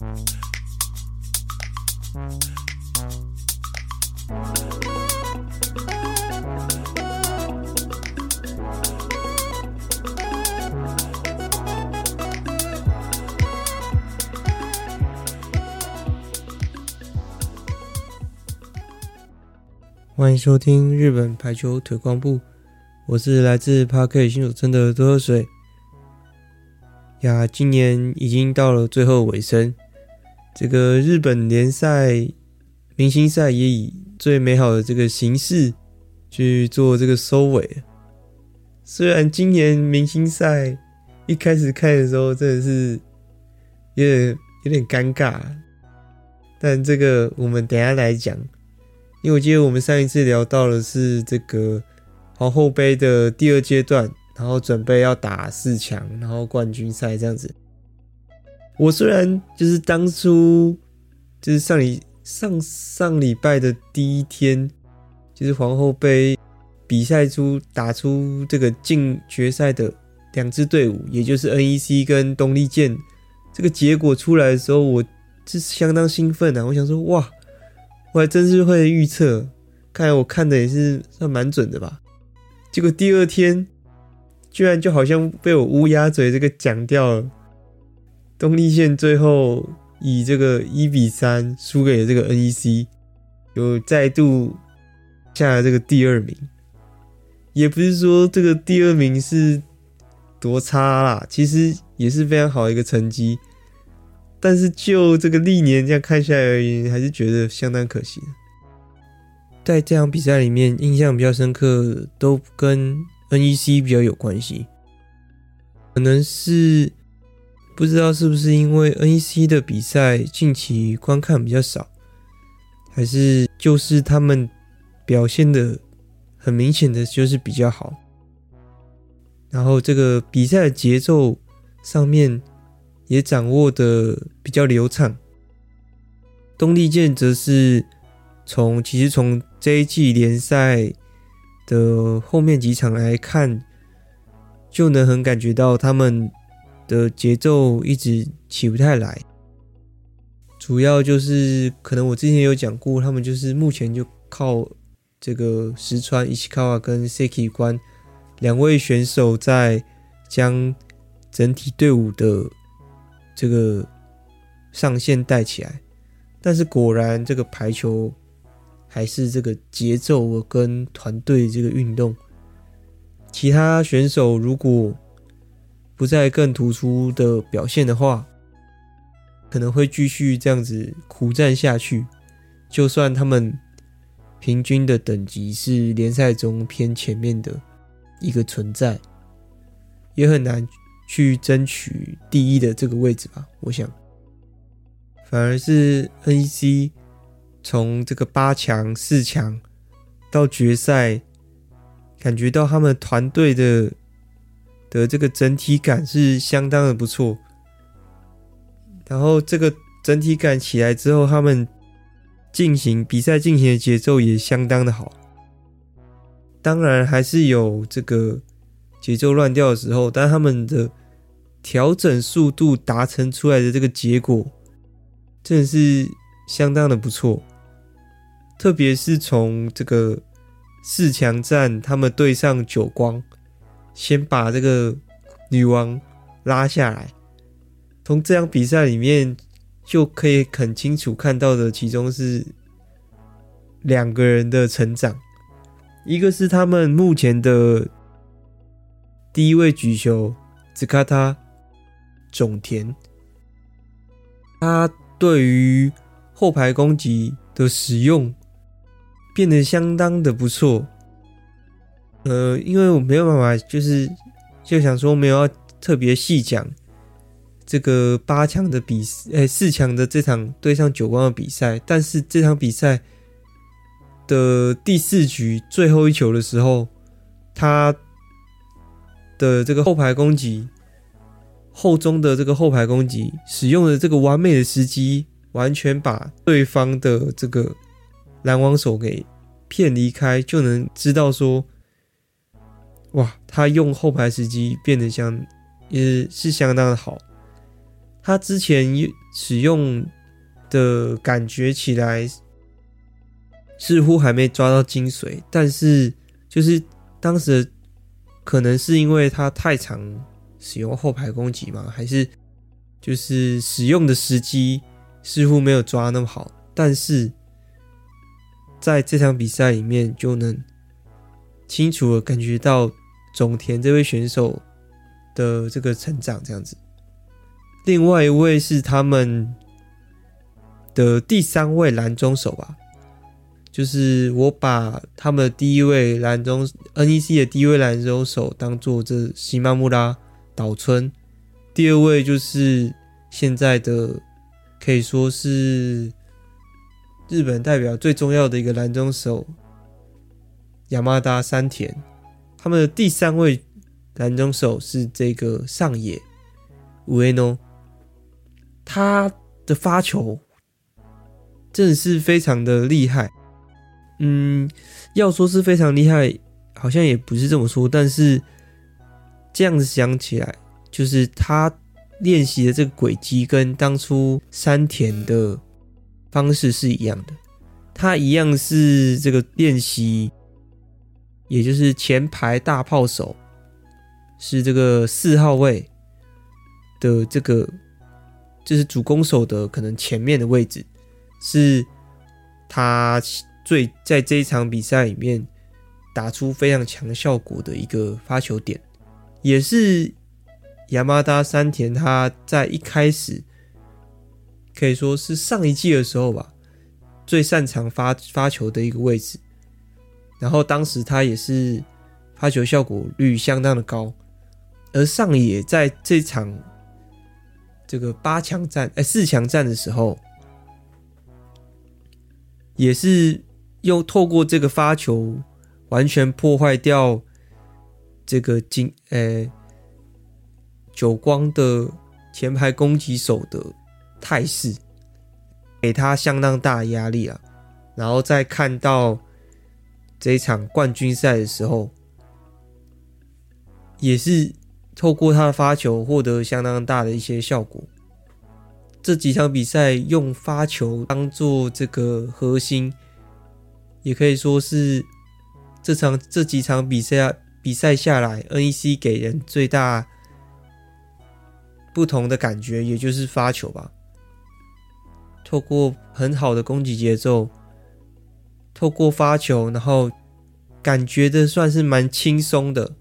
[0.00, 0.16] 欢
[20.32, 22.40] 迎收听日本排球推广部，
[23.06, 25.46] 我是来自 Park 新手村的多喝水
[27.20, 27.46] 呀。
[27.46, 29.74] 今年已经到了最后尾声，
[30.60, 32.14] 这个日本联赛
[32.94, 35.72] 明星赛也以最美好的这个形式
[36.30, 37.82] 去做这个收尾。
[38.84, 40.76] 虽然今年明星赛
[41.24, 43.00] 一开始看的时候真的是
[43.94, 45.40] 有点有点尴尬，
[46.60, 48.36] 但这个我们等下来讲。
[49.22, 51.82] 因为我记得我们上一次聊到的是这个
[52.36, 57.50] 皇后杯的第二阶段，然后准备要打四强，然后冠军赛这样子。
[58.80, 60.74] 我虽然就是当初
[61.38, 64.70] 就是上礼上上礼拜的第一天，
[65.34, 66.34] 就是皇后杯
[66.86, 69.92] 比赛出打出这个进决赛的
[70.32, 72.96] 两支队伍，也就是 NEC 跟东丽健，
[73.52, 75.04] 这个结果出来的时候，我
[75.44, 76.64] 是相当兴奋啊！
[76.64, 77.28] 我想说，哇！
[78.14, 79.46] 我还真是会预测，
[79.92, 82.00] 看来我看的也是算蛮准的吧。
[82.72, 83.66] 结果第二天，
[84.50, 87.30] 居然就好像被我乌鸦嘴这个讲掉了。
[88.40, 89.68] 东丽线最后
[90.00, 92.86] 以这个一比三输给了这个 NEC，
[93.52, 94.56] 又再度
[95.34, 96.34] 下了这个第二名。
[97.52, 99.62] 也不是说这个第二名是
[100.40, 103.38] 多差啦，其实也是非常好的一个成绩。
[104.40, 108.22] 但是就这个历年这样看下来而言，还是觉得相当可惜。
[109.62, 112.96] 在这场比赛里面，印象比较深刻都跟
[113.28, 114.66] NEC 比较有关系。
[115.92, 116.90] 可能是
[117.80, 121.88] 不知道是不是因为 NEC 的比赛近期观看比较少，
[122.92, 124.46] 还是就是他们
[125.06, 125.78] 表现的
[126.36, 127.94] 很明显的就是比较好。
[129.48, 131.38] 然后这个比赛的节奏
[131.82, 132.42] 上面。
[133.06, 135.16] 也掌握的比较流畅。
[136.56, 137.84] 东丽箭则是
[138.46, 140.92] 从其实从这一季联赛
[141.66, 143.64] 的后面几场来看，
[144.70, 146.30] 就能很感觉到他们
[146.90, 149.16] 的节奏一直起不太来。
[150.58, 154.68] 主要就是可能我之前有讲过，他们就是目前就靠
[155.20, 157.78] 这个石川伊西卡瓦跟 Seki 关
[158.40, 159.84] 两位选手在
[160.28, 160.74] 将
[161.30, 162.50] 整体队伍的。
[163.36, 163.88] 这个
[164.70, 165.80] 上线带起来，
[166.42, 168.12] 但是果然这个排球
[168.86, 172.14] 还是这个节奏跟团队这个运动，
[173.32, 174.94] 其他选手如果
[176.00, 178.26] 不再更突出的表现的话，
[179.50, 182.06] 可能会继续这样子苦战下去。
[182.70, 183.52] 就算他们
[184.38, 187.60] 平均的等级是联赛中偏前面的
[188.18, 188.98] 一个存在，
[190.14, 190.66] 也很难。
[191.06, 193.86] 去争取第一的这个位置吧，我想，
[195.28, 196.92] 反而是 NEC
[197.62, 199.60] 从这个八强、四强
[200.30, 201.20] 到决赛，
[202.18, 203.92] 感觉到他们团队的
[204.90, 207.38] 的这个整体感是相当的不错。
[209.08, 209.72] 然后这个
[210.04, 211.66] 整体感起来之后，他们
[212.52, 215.12] 进行比赛进行的节奏也相当的好。
[216.60, 218.40] 当然还是有这个
[219.00, 220.90] 节奏乱掉的时候，但他们的。
[221.62, 224.50] 调整速度达成出来的这个结果，
[225.44, 226.08] 真的是
[226.48, 227.42] 相当的不错。
[228.58, 230.18] 特别是从这个
[230.82, 233.22] 四强战，他们对上九光，
[233.94, 234.96] 先把这个
[235.50, 236.00] 女王
[236.44, 237.08] 拉下来。
[238.04, 239.36] 从这场比赛里面
[239.84, 242.46] 就可以很清楚看到的，其中是
[243.82, 245.16] 两个人的成长，
[246.04, 247.88] 一个是他们目前的
[249.32, 250.34] 第一位举球，
[250.74, 251.36] 只卡他。
[252.32, 252.94] 种田，
[254.60, 254.88] 他
[255.18, 255.90] 对于
[256.32, 258.32] 后排攻击的使用
[259.34, 260.86] 变得相当的不错。
[262.24, 264.10] 呃，因为我没有办法，就是
[264.62, 265.48] 就想说没有要
[265.80, 266.66] 特别细讲
[267.64, 271.80] 这个八强的比赛，哎，四强的这场对上九光的比赛。
[271.86, 273.00] 但是这场比赛
[274.26, 276.88] 的第四局最后一球的时候，
[277.54, 277.94] 他
[279.38, 280.68] 的这个后排攻击。
[281.72, 287.74] 后中的这个后排攻击使用的这个完美的时机，完全把对方的这个
[288.42, 289.24] 拦网手给
[289.66, 291.64] 骗离开，就能知道说，
[293.12, 295.44] 哇，他用后排时机变得相
[295.88, 297.18] 也是相当的好。
[298.22, 298.86] 他之前
[299.34, 300.06] 使用
[300.68, 302.28] 的感觉起来
[303.78, 306.12] 似乎还没抓到精髓，但是
[306.48, 306.82] 就是
[307.18, 307.72] 当时
[308.44, 309.98] 可能是因为他太常
[310.58, 312.28] 使用后排攻击嘛，还是
[313.00, 314.82] 就是使用的时机
[315.22, 317.32] 似乎没有抓那么好，但是
[318.78, 320.62] 在这场比赛里面就能
[321.66, 322.90] 清楚的感觉到
[323.34, 324.60] 种田这位选手
[325.34, 326.76] 的这个成长，这样子。
[327.86, 329.54] 另外一位是他们
[330.94, 332.76] 的第三位蓝中手吧，
[333.72, 340.16] 就是我把他们的第一位蓝中 NEC 的第一位蓝中手当做这西马木拉
[340.54, 341.10] 岛村，
[341.72, 342.94] 第二位就是
[343.30, 344.20] 现在的
[344.78, 346.12] 可以说是
[347.28, 349.46] 日本代表最重要的一个蓝中手
[350.88, 351.96] 亚麻达山田，
[352.62, 353.62] 他们的第三位
[354.16, 356.20] 男中手是这个上野
[357.06, 357.58] 乌诺。
[358.84, 359.32] 他
[359.66, 360.38] 的发球
[361.72, 363.30] 真的是非常的厉害，
[364.18, 364.68] 嗯，
[365.14, 366.36] 要说是非常厉害，
[366.74, 368.42] 好像也不是这么说，但是
[369.52, 370.54] 这样子想起来，
[370.90, 371.72] 就是他
[372.20, 375.58] 练习的这个轨迹跟当初山田的
[376.32, 377.32] 方式是一样的，
[377.94, 380.32] 他一样是这个练习，
[381.50, 383.36] 也就是前排大炮手
[384.38, 385.86] 是这个四号位
[386.98, 387.68] 的这个。
[388.62, 390.84] 就是主攻手的可能前面的位置，
[391.40, 391.84] 是
[392.68, 393.20] 他
[393.64, 395.44] 最在这一场比赛里面
[396.14, 398.78] 打出非常强效果的一个发球点，
[399.42, 400.12] 也是
[400.90, 403.42] 亚麻达山田他在一开始
[404.74, 406.52] 可以说是上一季的时候吧，
[407.26, 409.40] 最擅长发发球的一个位置。
[410.40, 411.80] 然后当时他也是
[412.34, 414.12] 发球效果率相当的高，
[414.92, 416.52] 而上野在这场。
[417.86, 420.16] 这个八强战，哎，四强战的时候，
[422.76, 423.42] 也是
[423.80, 425.34] 又透过这个发球，
[425.88, 427.20] 完全破坏掉
[428.24, 429.50] 这个金，哎，
[430.92, 431.90] 久光的
[432.32, 433.60] 前排攻击手的
[434.20, 434.72] 态势，
[435.82, 437.40] 给他相当大的压力啊。
[437.96, 439.18] 然后再看到
[440.20, 441.90] 这一场冠军赛的时候，
[443.98, 444.52] 也是。
[444.96, 447.82] 透过他的发球获得相当大的一些效果。
[449.00, 452.92] 这几场比赛用发球当做这个核心，
[454.02, 455.02] 也可以说是
[455.82, 460.06] 这场这几场比赛比赛下来，NEC 给人最大
[461.94, 463.90] 不同的感觉，也就是发球吧。
[465.46, 467.48] 透过很好的攻击节奏，
[468.80, 470.10] 透过发球，然后
[470.82, 472.96] 感觉的算是蛮轻松的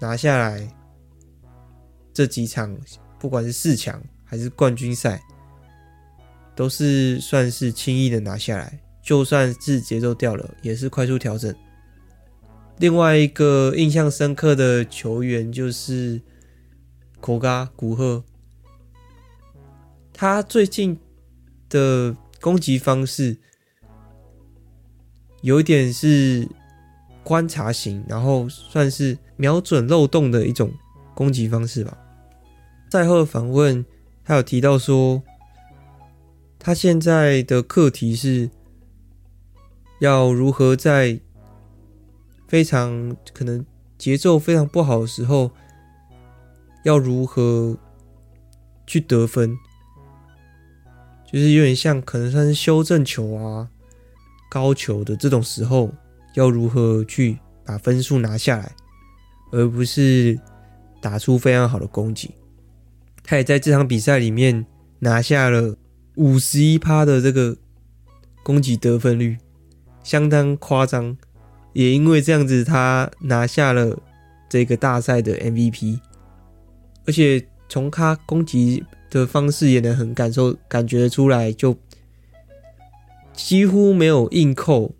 [0.00, 0.72] 拿下来。
[2.14, 2.78] 这几场，
[3.18, 5.20] 不管是四强还是冠军赛，
[6.54, 8.78] 都是算是轻易的拿下来。
[9.02, 11.52] 就算是节奏掉了，也是快速调整。
[12.76, 16.22] 另外一个印象深刻的球员就是
[17.20, 18.22] 古贺古贺，
[20.12, 20.96] 他最近
[21.68, 23.38] 的攻击方式
[25.42, 26.48] 有一点是
[27.22, 30.72] 观察型，然后算是瞄准漏洞的一种
[31.14, 31.96] 攻击方式吧。
[32.90, 33.84] 赛后访问，
[34.24, 35.22] 他有提到说，
[36.58, 38.50] 他现在的课题是
[40.00, 41.20] 要如何在
[42.46, 43.64] 非常可能
[43.98, 45.50] 节奏非常不好的时候，
[46.84, 47.76] 要如何
[48.86, 49.54] 去得分，
[51.30, 53.68] 就是有点像可能算是修正球啊、
[54.48, 55.92] 高球的这种时候，
[56.34, 58.72] 要如何去把分数拿下来，
[59.52, 60.38] 而不是
[61.00, 62.30] 打出非常好的攻击。
[63.22, 64.64] 他也在这场比赛里面
[65.00, 65.76] 拿下了
[66.14, 67.56] 五十一趴的这个
[68.42, 69.36] 攻击得分率，
[70.02, 71.16] 相当夸张。
[71.74, 73.96] 也因为这样子，他拿下了
[74.48, 76.00] 这个大赛的 MVP。
[77.06, 81.76] 而且从他攻击的方式也能很感受、感觉出来，就
[83.38, 84.96] 几乎没有硬扣，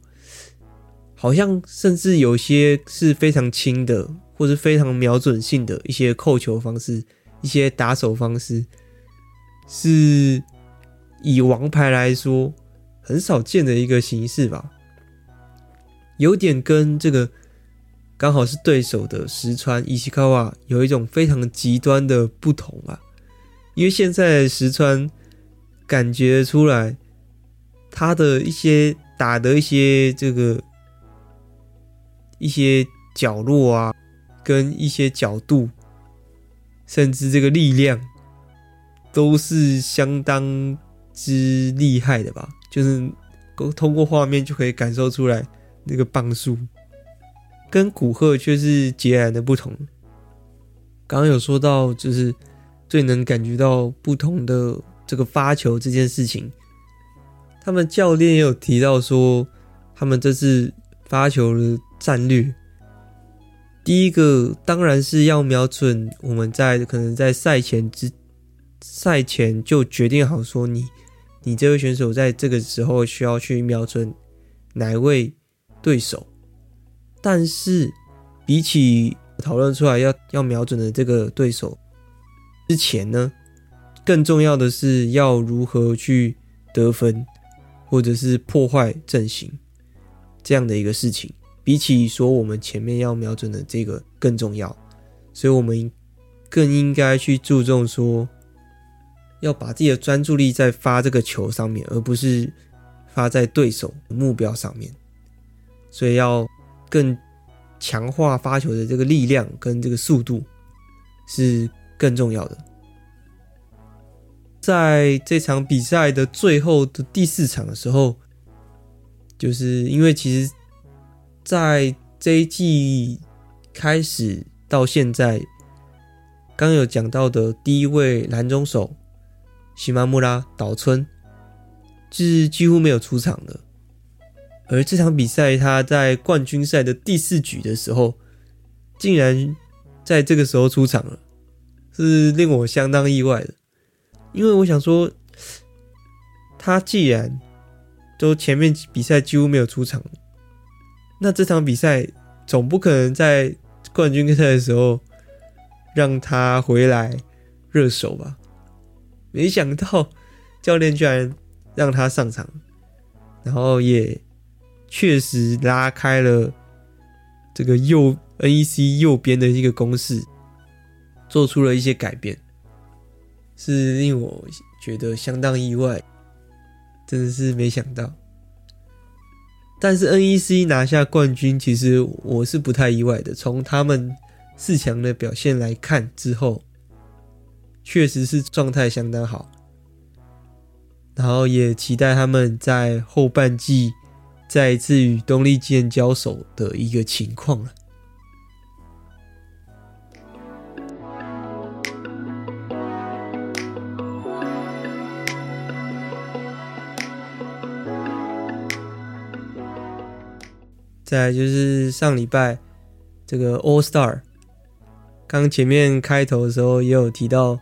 [1.16, 7.04] 好像甚至有些是非常轻的，或是非常瞄准性的一些扣球方式。
[7.40, 8.64] 一些打手方式
[9.68, 10.42] 是
[11.22, 12.52] 以王牌来说
[13.00, 14.70] 很少见的一个形式吧，
[16.16, 17.30] 有点跟这个
[18.16, 23.00] 刚好是对手的石川伊西卡瓦有一种非常极端的不同啊。
[23.74, 25.08] 因为现在石川
[25.86, 26.96] 感觉出来
[27.98, 30.62] 他的一些打的一些这个
[32.38, 33.92] 一些角落啊，
[34.44, 35.68] 跟一些角度。
[36.86, 38.00] 甚至这个力量
[39.12, 40.78] 都是相当
[41.12, 42.48] 之厉害的吧？
[42.70, 43.10] 就是
[43.74, 45.46] 通过画面就可以感受出来
[45.84, 46.56] 那个磅数，
[47.68, 49.70] 跟古贺却是截然的不同。
[51.06, 52.34] 刚刚有说到，就是
[52.88, 56.50] 最能感觉到不同的这个发球这件事情，
[57.68, 59.46] 他们教练也有提到说，
[59.94, 60.72] 他们这次
[61.04, 62.54] 发球的战略。
[63.84, 68.10] 第一个当然是要瞄准我们在可能在赛前之
[68.80, 70.86] 赛前就决定好说你
[71.42, 74.14] 你这位选手在这个时候需要去瞄准
[74.72, 75.30] 哪一位
[75.82, 76.26] 对手，
[77.20, 77.92] 但是
[78.46, 81.76] 比起讨论出来要要瞄准的这个对手
[82.66, 83.30] 之前呢，
[84.06, 86.34] 更重要的是要如何去
[86.72, 87.26] 得分
[87.88, 89.50] 或者是破坏阵型
[90.42, 91.32] 这样的一个事情。
[91.64, 94.74] 比起说我们前面要瞄准的这个更重要，
[95.34, 95.90] 所以我们
[96.48, 98.26] 更应该去注重说，
[99.40, 102.50] 要把自己的专注力在发这个球上面，而不是
[103.12, 104.90] 发在对手的目标上面。
[105.90, 106.46] 所以要
[106.88, 107.16] 更
[107.78, 110.42] 强化发球的这个力量跟这个速度
[111.26, 111.68] 是
[111.98, 112.56] 更重要的。
[114.68, 118.16] 在这场比赛的最后的第四场的时候，
[119.38, 120.52] 就是因为其实。
[121.42, 123.18] 在这一季
[123.72, 125.40] 开始到现在，
[126.54, 128.94] 刚有讲到的第一位男中手
[129.74, 131.06] 西马木拉岛村，
[132.10, 133.60] 是几乎没有出场的。
[134.66, 138.18] 而这场比赛，他在冠军赛的第四局的时候，
[138.98, 139.56] 竟然
[140.04, 141.18] 在这个时候出场了，
[141.96, 143.54] 是令我相当意外的。
[144.32, 145.10] 因为我想说，
[146.58, 147.40] 他既然
[148.18, 150.02] 都前面比赛几乎没有出场。
[151.20, 152.06] 那这场比赛
[152.46, 153.54] 总不可能在
[153.92, 155.00] 冠军赛的时候
[155.94, 157.16] 让他回来
[157.70, 158.36] 热手吧？
[159.32, 160.08] 没想到
[160.62, 161.34] 教练居然
[161.74, 162.48] 让他上场，
[163.42, 164.20] 然后也
[164.88, 166.52] 确实拉开了
[167.54, 170.22] 这个右 NEC 右边的一个攻势，
[171.28, 172.38] 做出了一些改变，
[173.58, 174.42] 是令我
[174.80, 176.00] 觉得相当意外，
[177.08, 178.10] 真的是没想到。
[179.80, 183.34] 但是 NEC 拿下冠军，其实我是不太意外的。
[183.34, 184.16] 从他们
[184.56, 186.62] 四强的表现来看，之后
[187.82, 189.50] 确实是状态相当好，
[191.16, 193.92] 然后也期待他们在后半季
[194.48, 197.74] 再一次与东丽箭交手的一个情况了。
[211.08, 212.58] 再就是上礼拜
[213.26, 214.20] 这个 All Star，
[215.26, 217.58] 刚前面开头的时候也有提到，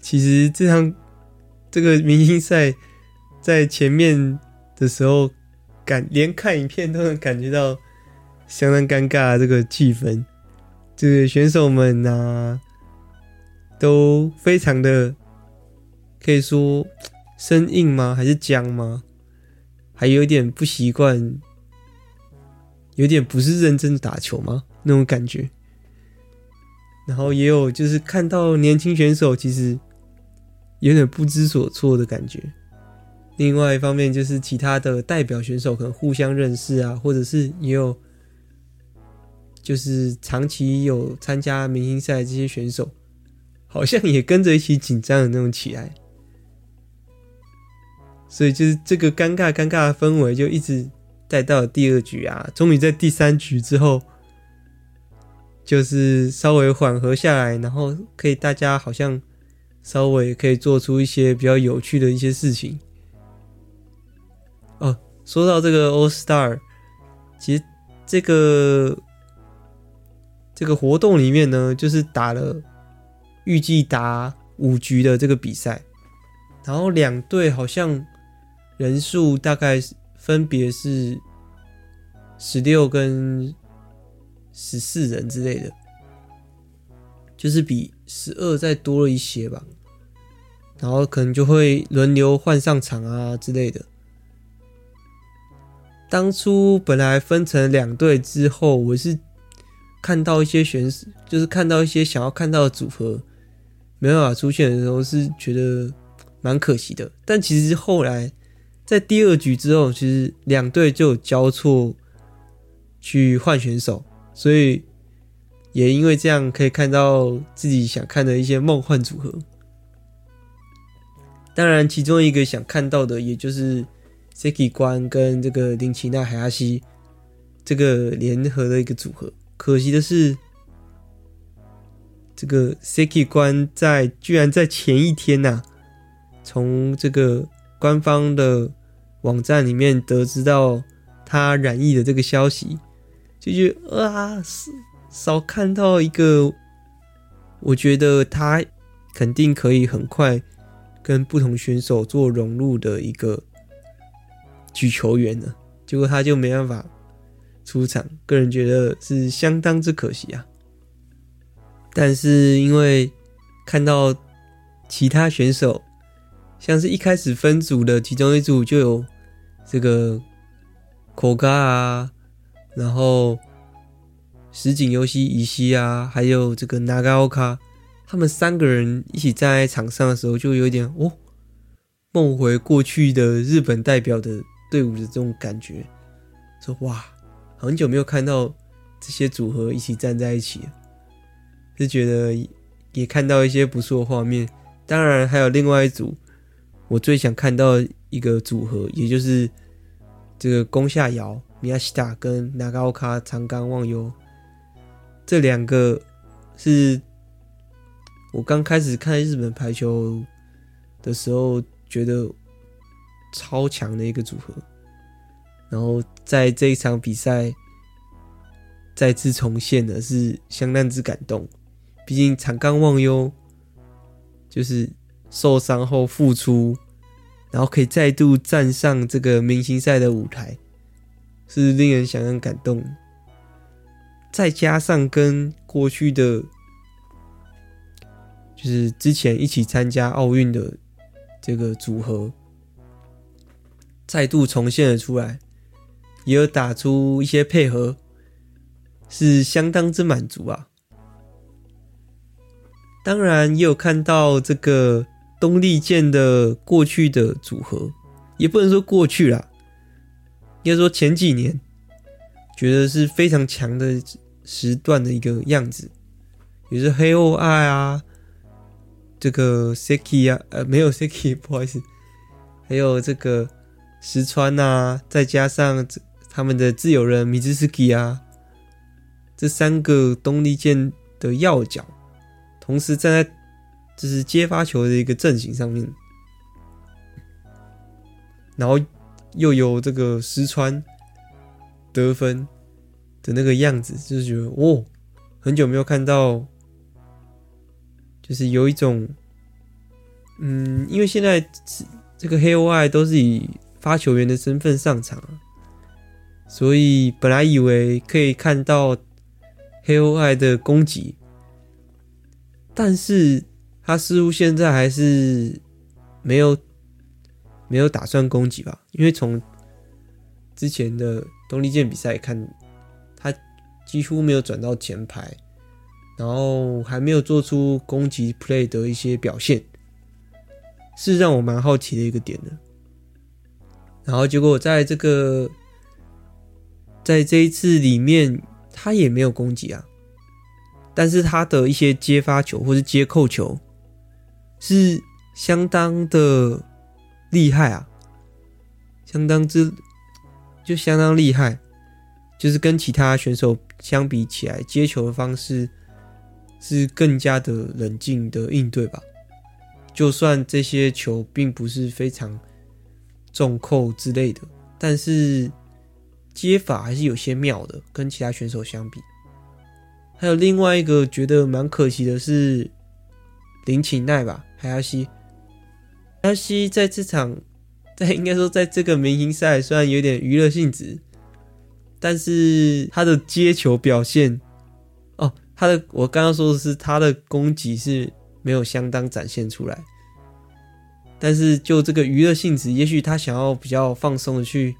[0.00, 0.94] 其实这场
[1.72, 2.72] 这个明星赛
[3.40, 4.38] 在前面
[4.76, 5.28] 的时候，
[5.84, 7.76] 感连看影片都能感觉到
[8.46, 10.24] 相当尴尬的这个气氛，
[10.94, 12.60] 这个选手们呐、啊、
[13.80, 15.12] 都非常的
[16.24, 16.86] 可以说
[17.36, 18.14] 生硬吗？
[18.14, 19.02] 还是僵吗？
[19.96, 21.40] 还有点不习惯。
[22.96, 24.64] 有点不是认真打球吗？
[24.82, 25.48] 那种感觉。
[27.06, 29.78] 然后也有就是看到年轻选手其实
[30.80, 32.42] 有点不知所措的感觉。
[33.36, 37.96] 另外一方面就是其他的代表选手可能互相认识啊，或者是也有
[39.62, 42.90] 就是长期有参加明星赛这些选手，
[43.66, 45.94] 好像也跟着一起紧张的那种起来。
[48.28, 50.88] 所以就是这个尴尬尴尬的氛围就一直。
[51.28, 54.00] 带到第二局啊，终于在第三局之后，
[55.64, 59.20] 就是稍微缓和下来，然后可以大家好像
[59.82, 62.78] 稍微可以做出一些比较有趣的一些事情。
[64.78, 66.60] 哦，说到这个 All Star，
[67.40, 67.64] 其实
[68.06, 68.96] 这个
[70.54, 72.54] 这个活动里面呢，就是打了
[73.44, 75.82] 预计打五局的这个比赛，
[76.64, 78.06] 然后两队好像
[78.76, 79.94] 人数大概是。
[80.26, 81.16] 分别是
[82.36, 83.54] 十六跟
[84.52, 85.70] 十四人之类的，
[87.36, 89.62] 就是比十二再多了一些吧。
[90.80, 93.80] 然后可能就会轮流换上场啊之类的。
[96.10, 99.16] 当初本来分成两队之后，我是
[100.02, 103.22] 看到一些选手，就是看到一些想要看到的组合
[104.00, 105.94] 没办法出现的时候，是觉得
[106.40, 107.08] 蛮可惜的。
[107.24, 108.32] 但其实后来。
[108.86, 111.92] 在第二局之后，其实两队就有交错
[113.00, 114.84] 去换选手，所以
[115.72, 119.36] 也因为这样可以看到自己想看的一些梦幻组合。
[121.52, 123.84] 当然，其中一个想看到的，也就是
[124.36, 126.82] Seki 关跟这个林奇奈海亚西
[127.64, 129.32] 这个联合的一个组合。
[129.56, 130.36] 可惜的是，
[132.36, 135.62] 这个 Seki 关在居然在前一天呐、
[136.44, 138.70] 从这个官方的
[139.22, 140.82] 网站里面得知到
[141.24, 142.78] 他染疫的这个消息，
[143.40, 144.42] 就觉得啊，
[145.10, 146.52] 少看到一个，
[147.60, 148.64] 我觉得他
[149.14, 150.42] 肯定可以很快。
[151.02, 153.40] 跟不同选手做融入的一个
[154.72, 155.54] 举球员呢，
[155.86, 156.84] 结果他就没办法
[157.64, 160.44] 出场，个人觉得是相当之可惜啊。
[161.94, 163.08] 但是因为
[163.64, 164.12] 看到
[164.88, 165.80] 其他选手，
[166.58, 169.04] 像是一开始分组的其中一组就有
[169.66, 170.20] 这个
[171.14, 172.10] 口嘎啊，
[172.74, 173.38] 然后
[174.52, 177.58] 石井优希、乙西啊，还有这个长冈。
[178.08, 181.12] 他们三个人一起站在场上的时候，就有点哦，
[182.12, 185.84] 梦回过去的日本代表的队伍的这种感觉。
[186.64, 187.04] 说哇，
[187.56, 188.46] 很久没有看到
[189.00, 190.72] 这些组合一起站在一起了，
[191.76, 192.48] 就觉得
[192.92, 194.48] 也看到一些不错的画面。
[194.86, 196.16] 当然，还有另外一组，
[196.88, 197.74] 我最想看到
[198.10, 199.50] 一个组合，也就是
[200.38, 204.12] 这个宫下遥、米亚西塔跟长冈长冈望悠
[205.24, 206.00] 这两个
[206.56, 207.00] 是。
[208.32, 210.22] 我刚开始看日本排球
[211.00, 212.30] 的时候，觉得
[213.32, 214.52] 超强的一个组合，
[215.70, 217.50] 然后在这一场比赛
[218.94, 221.48] 再次重现的是相当之感动。
[222.06, 223.32] 毕竟长冈望悠
[224.50, 224.86] 就是
[225.36, 226.74] 受伤后复出，
[227.50, 230.56] 然后可以再度站上这个明星赛的舞台，
[231.46, 232.82] 是令人相当感动。
[234.32, 236.42] 再加上跟过去的。
[238.56, 240.78] 就是之前一起参加奥运的
[241.42, 242.32] 这个组合，
[244.06, 245.38] 再度重现了出来，
[246.24, 247.96] 也有打出一些配合，
[249.10, 250.68] 是相当之满足啊。
[253.04, 255.06] 当然也有看到这个
[255.38, 257.90] 东丽箭的过去的组合，
[258.38, 259.48] 也不能说过去啦，
[260.62, 261.60] 应该说前几年，
[262.56, 264.02] 觉得是非常强的
[264.44, 265.90] 时段的一个样子，
[266.70, 268.02] 也是黑欧爱啊。
[269.18, 271.82] 这个 Seki 啊，呃，没有 Seki， 不好意思，
[272.68, 273.48] 还有这个
[274.00, 275.86] 石川啊，再加上
[276.30, 278.20] 他们的自由人，Mizuki 啊，
[279.34, 281.84] 这三个东丽箭的要角，
[282.60, 283.30] 同时站在
[283.96, 285.88] 就是接发球的一个阵型上面，
[288.56, 288.78] 然后
[289.34, 290.82] 又有这个石川
[291.92, 292.46] 得分
[293.22, 294.84] 的那个样子，就是觉得哦，
[295.40, 296.46] 很久没有看到。
[298.28, 299.08] 就是有一种，
[300.40, 301.48] 嗯，因为现在
[302.18, 305.22] 这个黑鸥爱都是以发球员的身份上场，
[306.48, 308.96] 所以本来以为可以看到
[309.84, 311.14] 黑鸥爱的攻击，
[312.74, 313.44] 但是
[313.86, 315.58] 他似乎现在还是
[316.22, 316.58] 没有
[317.68, 318.82] 没有打算攻击吧？
[318.90, 319.40] 因为从
[320.54, 322.36] 之前的东丽健比赛看，
[323.16, 323.32] 他
[323.86, 325.34] 几乎没有转到前排。
[326.18, 329.62] 然后还没有做出攻击 play 的一些表现，
[330.96, 332.50] 是让我蛮好奇的一个点的。
[334.02, 335.46] 然后结果在这个
[337.04, 339.84] 在这一次里面，他也没有攻击啊，
[340.94, 343.60] 但是他的一些接发球或是接扣球
[344.66, 345.02] 是
[345.34, 346.64] 相当的
[347.30, 347.86] 厉害啊，
[349.04, 349.72] 相当之
[350.64, 351.58] 就相当厉害，
[352.38, 355.68] 就是跟其他选手相比起来，接球的方式。
[356.58, 358.98] 是更加的冷静的应对吧，
[359.92, 362.40] 就算这些球并不是非常
[363.30, 364.40] 重扣之类的，
[364.78, 365.52] 但是
[366.32, 368.98] 接法还是有些妙的，跟其他选手相比。
[370.16, 372.68] 还有另外一个觉得蛮可惜的是
[373.66, 375.08] 林琴奈吧，海亚西，
[376.22, 377.36] 海亚西在这场，
[377.96, 380.98] 在应该说在这个明星赛虽然有点娱乐性质，
[382.00, 384.40] 但是他的接球表现。
[385.16, 389.84] 哦他的我刚刚说的是他的攻击是没有相当展现出来，
[391.18, 394.76] 但是就这个娱乐性质，也许他想要比较放松的去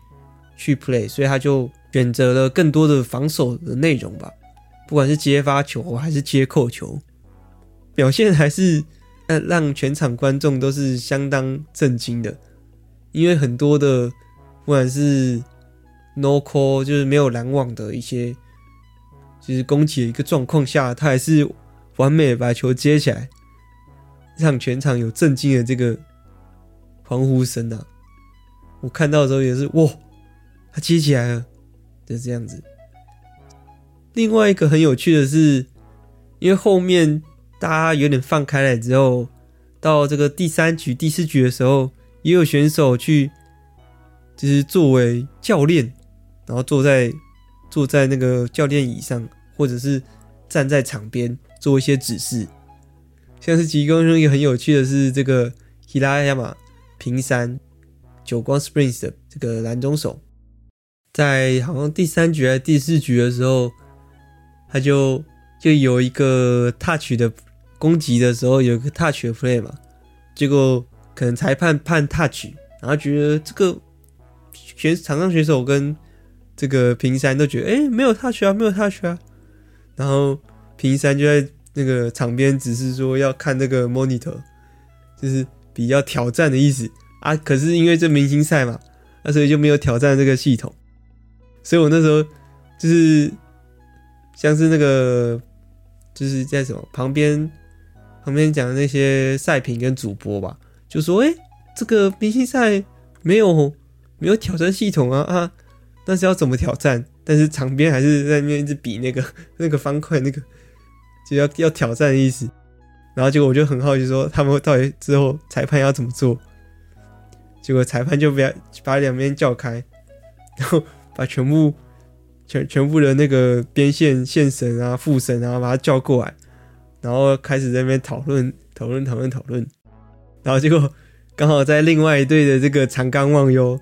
[0.55, 4.31] 去 play，所以他就选择了更多的防守的内容吧，
[4.87, 7.01] 不管是接发球还是接扣球，
[7.95, 8.85] 表现还是
[9.27, 12.37] 让让全场观众都是相当震惊的，
[13.13, 14.09] 因为很多的
[14.65, 15.43] 不管是
[16.15, 18.35] no call 就是没有拦网的一些。
[19.39, 21.49] 就是攻击的一个状况下，他还是
[21.99, 23.29] 完美把球接起来，
[24.37, 25.97] 让全场有震惊的这个
[27.05, 27.87] 欢呼声啊！
[28.81, 29.89] 我看到的时候也是哇，
[30.73, 31.47] 他接起来了，
[32.05, 32.61] 就这样子。
[34.15, 35.67] 另外一个很有趣的是，
[36.41, 37.23] 因为后面
[37.59, 39.29] 大家有点放开来之后，
[39.81, 41.91] 到这个第三局、第四局的时候，
[42.23, 43.31] 也有选手去，
[44.37, 45.93] 就是作为教练，
[46.47, 47.13] 然后坐在
[47.71, 50.03] 坐在那个教练椅上，或者是
[50.49, 52.47] 站在场边做一些指示。
[53.41, 55.53] 像是其中一个很有趣的是，这个
[55.89, 56.55] Hirayama
[56.99, 57.59] 平山
[58.25, 60.21] 久光 Springs 的这个蓝中手，
[61.13, 63.71] 在好像第三局还是第四局的时候，
[64.69, 65.23] 他就
[65.61, 67.31] 就有一个 touch 的
[67.79, 69.71] 攻击的时候，有个 touch 的 play 嘛，
[70.35, 70.85] 结果
[71.15, 72.47] 可能裁判判 touch，
[72.81, 73.79] 然后觉得这个
[74.53, 75.97] 选场上选手跟
[76.57, 79.19] 这个平山都觉得，哎、没有 touch 啊，没有 touch 啊，
[79.95, 80.39] 然后
[80.77, 81.49] 平山就在。
[81.79, 84.35] 那个场边只是说要看那个 monitor，
[85.21, 87.37] 就是比较挑战的意思啊。
[87.37, 88.81] 可是因为这明星赛嘛，
[89.23, 90.75] 那所以就没有挑战这个系统。
[91.63, 92.23] 所以我那时候
[92.81, 93.31] 就是
[94.35, 95.39] 像是那个
[96.15, 97.39] 就是在什么旁边
[98.27, 100.59] 旁边讲的那些赛评跟主播吧，
[100.89, 101.33] 就说：“哎、
[101.77, 102.83] 这个明星赛
[103.23, 103.73] 没有
[104.19, 105.53] 没有挑战系统啊啊，
[106.09, 109.25] 那是要怎么挑战？”但是场边还是在那边一直比那个
[109.59, 110.43] 那个方块那个。
[111.29, 112.49] 就要要挑战的意思，
[113.17, 116.39] 然后结果我就很好奇，说他们到底之后裁判要怎么做？
[117.63, 118.53] 结果裁判就把
[118.85, 119.83] 把两边叫开，
[120.59, 120.83] 然后
[121.17, 121.75] 把全部
[122.47, 126.33] 全全部的那个边线线审啊、副审啊，把他叫过来，
[127.07, 129.65] 然后开始在那边讨论讨论讨论讨论，
[130.43, 130.93] 然后结果
[131.37, 133.79] 刚好在另外一队的这个长冈望悠，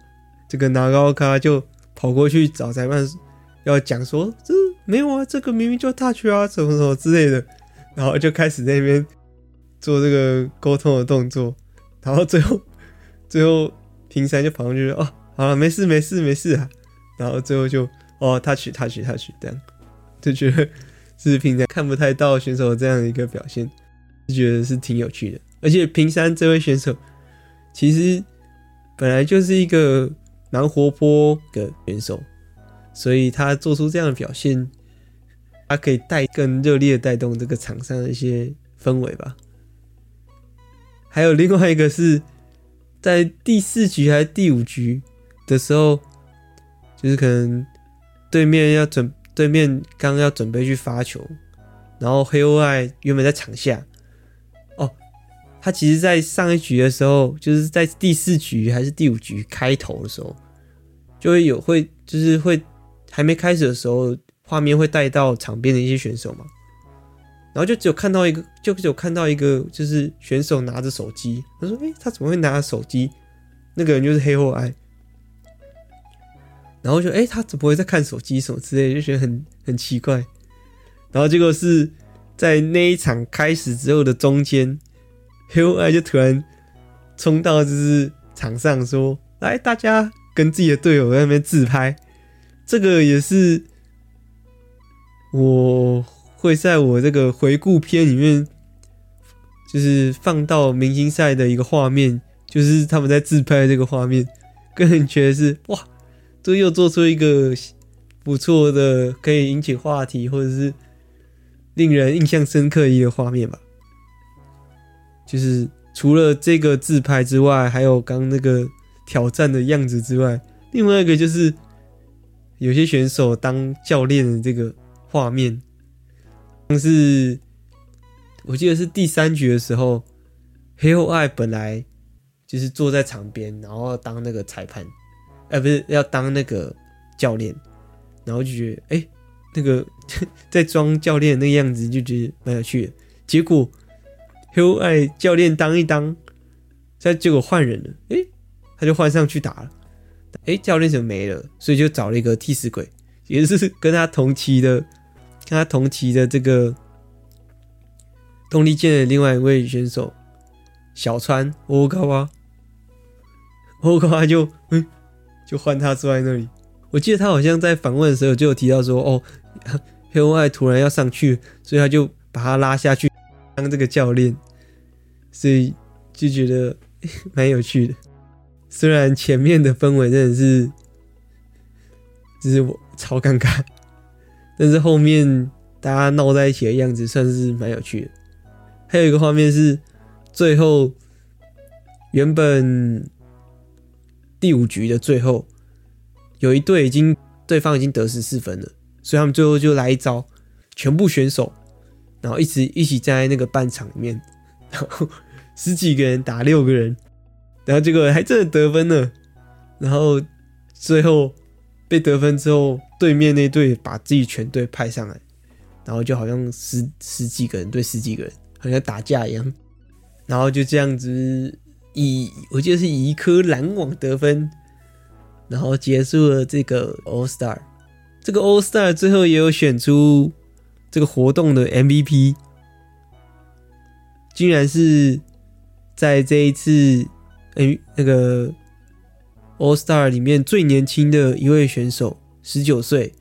[0.47, 3.03] 这个拿高卡就跑过去找裁判
[3.65, 4.53] 要讲说这。
[4.87, 7.43] 没有啊，这个明明就 touch 啊，什么什么之类的，
[7.95, 9.07] 然后就开始在那边
[9.81, 11.57] 做这个沟通的动作，
[12.03, 12.61] 然后最后
[13.31, 13.73] 最后
[14.11, 16.69] 平山就跑上去说：“哦，好了，没事没事没事啊。”
[17.19, 17.89] 然后最后就
[18.21, 19.59] 哦 touch touch touch 这样，
[20.21, 20.69] 就觉得
[21.31, 23.71] 是平常看不太到选手这样的一个表现，
[24.29, 25.41] 就觉得是挺有趣的。
[25.61, 26.97] 而且平山这位选手
[27.73, 28.23] 其实
[28.97, 30.11] 本来就是一个
[30.51, 32.23] 蛮活泼的选手。
[32.97, 34.71] 所以他做出这样的表现，
[35.69, 39.37] 他可以带更热烈带动这个场上的一些氛围吧。
[41.09, 42.23] 还有另外一个是
[43.03, 45.03] 在第四局还是第五局
[45.49, 45.99] 的时候，
[46.97, 47.67] 就是可能
[48.31, 49.69] 对面要准对面
[49.99, 51.21] 刚刚要准备去发球，
[51.99, 53.85] 然后黑欧爱原本在场下，
[54.77, 54.91] 哦，
[55.61, 60.35] 他其实在上一局的时候，就是在第四局还是第五局开头的时候，
[61.19, 62.63] 就会有会就是会。
[63.17, 66.45] 还没开始的时候，画面会带到场边的一些选手嘛，
[67.55, 71.41] 然后就只有看到一个，就只有看到一个，就是选手拿着手机。
[71.61, 73.09] 他说：“诶，他怎么会拿着手机？”
[73.77, 74.75] 那个人就是黑欧爱。
[76.85, 80.23] 然后就诶，他怎么会在看手机什么之类，就觉得很很奇怪。
[81.11, 81.91] 然后结果是
[82.37, 84.79] 在那一场开始之后的中间，
[85.49, 86.45] 黑后爱就突然
[87.17, 91.97] 冲到就是场上说：“来，大家跟自己的队友在那边自拍。”
[92.67, 93.65] 这个也是
[95.33, 96.05] 我
[96.37, 98.47] 会在我这个回顾片里面，
[99.73, 104.29] 就是放到明星赛的一个画面，就是他们在自拍这个画面，
[104.75, 105.79] 个人觉得是哇，
[106.45, 107.53] 这又做出一个
[108.23, 110.73] 不错的可以引起话题或者是
[111.75, 113.59] 令人印象深刻一个画面吧。
[115.27, 118.69] 就是除了这个自拍之外，还有刚那个
[119.07, 121.53] 挑战的样子之外，另外一个就是。
[122.59, 124.73] 有些选手当教练的这个
[125.11, 125.61] 画面，
[126.69, 127.39] 像是
[128.45, 130.03] 我记得是第三局的时候，
[130.79, 131.85] 黑后爱本来
[132.47, 134.87] 就是坐在场边，然后当那个裁判，
[135.49, 136.75] 呃，不是要当那个
[137.19, 137.55] 教练，
[138.25, 139.07] 然后就觉得哎、
[139.55, 139.87] 那个
[140.51, 142.93] 在装教练那个样子就觉得蛮有趣的。
[143.27, 143.71] 结果
[144.49, 146.15] 黑后爱教练当一当，
[146.99, 148.25] 再结果换人了，哎、
[148.77, 149.71] 他就换上去打了。
[150.47, 151.43] 哎，教练怎么没了？
[151.59, 152.89] 所以就找了一个替死鬼，
[153.29, 156.75] 也是跟他同期的，跟他同期的这个
[158.51, 160.13] 动力舰的另外一位选手
[160.95, 162.29] 小川欧高啊，
[163.81, 164.85] 欧高啊就嗯，
[165.55, 166.49] 就换他坐在那里。
[166.91, 169.23] 我记得他好像在访问的时候就有提到说，哦，
[170.11, 173.09] 黑欧爱突然要上去，所以他就把他拉下去
[173.55, 174.37] 当这个教练，
[175.31, 175.73] 所以
[176.13, 176.77] 就觉得
[177.35, 177.95] 蛮有趣的。
[178.69, 180.69] 虽然前面的氛围真的是，
[182.43, 183.65] 就是我超尴尬，
[184.59, 185.49] 但是后面
[185.81, 188.11] 大家闹在一起的样子算是蛮有趣的。
[188.89, 189.79] 还有一个画面是，
[190.33, 190.93] 最后
[192.11, 193.09] 原本
[194.41, 195.47] 第五局的最后，
[196.39, 197.17] 有一队已经
[197.47, 200.27] 对方已经得十四分了，所以他们最后就来一招，
[200.75, 201.53] 全部选手，
[202.21, 204.21] 然后一直一起站在那个半场里面，
[204.71, 205.09] 然后
[205.57, 206.97] 十几个人打六个人，
[207.65, 209.11] 然后结果还真的得分了，
[209.79, 210.21] 然后
[210.73, 211.33] 最后
[211.89, 215.19] 被得分之后，对面那队把自己全队派上来，
[215.85, 219.53] 然后就好像十十几个人对十几个人，好像打架一样，
[220.27, 221.59] 然后就这样子。
[221.95, 224.51] 以我记得是以一颗拦网得分，
[225.49, 227.59] 然后结束了这个 All Star。
[228.21, 230.33] 这个 All Star 最后也有选出
[230.91, 232.35] 这个活动的 MVP，
[234.35, 235.21] 竟然是
[235.95, 237.07] 在这一次
[237.55, 238.53] 哎那个
[239.59, 243.13] All Star 里面最年轻的一位选手，十九岁，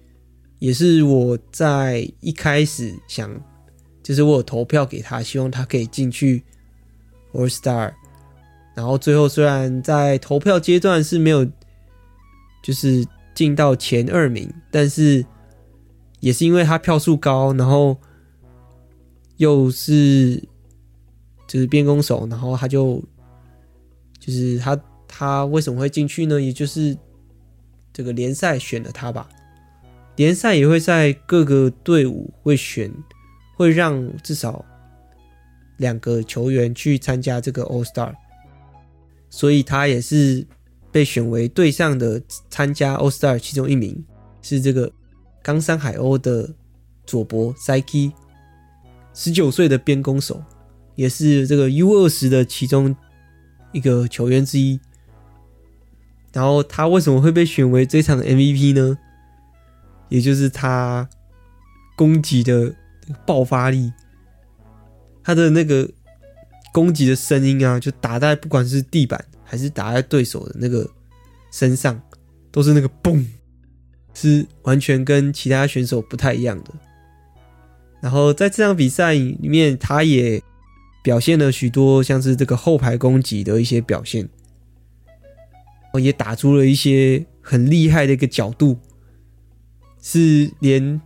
[0.60, 3.30] 也是我在一开始想，
[4.02, 6.44] 就是我有投票给他，希望他可以进去
[7.34, 7.94] All Star。
[8.76, 11.46] 然后最后虽然在投票阶段是没有，
[12.64, 13.06] 就是
[13.36, 15.24] 进到前二名，但是
[16.20, 17.96] 也是因为他票数高，然后
[19.38, 20.42] 又是
[21.48, 23.04] 就是边攻手，然后他就
[24.20, 26.42] 就是他他为什么会进去呢？
[26.42, 26.98] 也就是
[27.92, 29.30] 这个联赛选了他吧，
[30.16, 32.92] 联赛也会在各个队伍会选，
[33.56, 34.66] 会让至少
[35.78, 38.14] 两个球员去参加这个 All Star。
[39.36, 40.46] 所以他也是
[40.91, 44.06] 被选为队上的参加 All Star 其中一名，
[44.43, 44.91] 是这个
[45.41, 46.54] 冈山海鸥的
[47.04, 48.13] 佐伯赛基，
[49.12, 50.43] 十九岁的边攻手，
[50.93, 52.96] 也是这个 U 二十的其中
[53.72, 54.80] 一个球员之一。
[56.32, 59.00] 然后他为什么会被选为这场 MVP 呢？
[60.10, 61.10] 也就是他
[61.96, 62.76] 攻击的
[63.26, 63.91] 爆发力，
[65.24, 65.89] 他的那个。
[66.74, 70.90] 攻击的声音啊，就打在不管是地板还是打在对手的那个
[71.52, 72.02] 身上，
[72.52, 73.24] 都是那个嘣，
[74.16, 76.72] 是完全跟其他选手不太一样的。
[78.02, 80.42] 然后在这场比赛里面，他也
[81.04, 84.28] 表现了许多像是这个后排攻击的一些表现，
[86.02, 88.80] 也打出了一些很厉害的一个角度，
[90.02, 91.00] 是连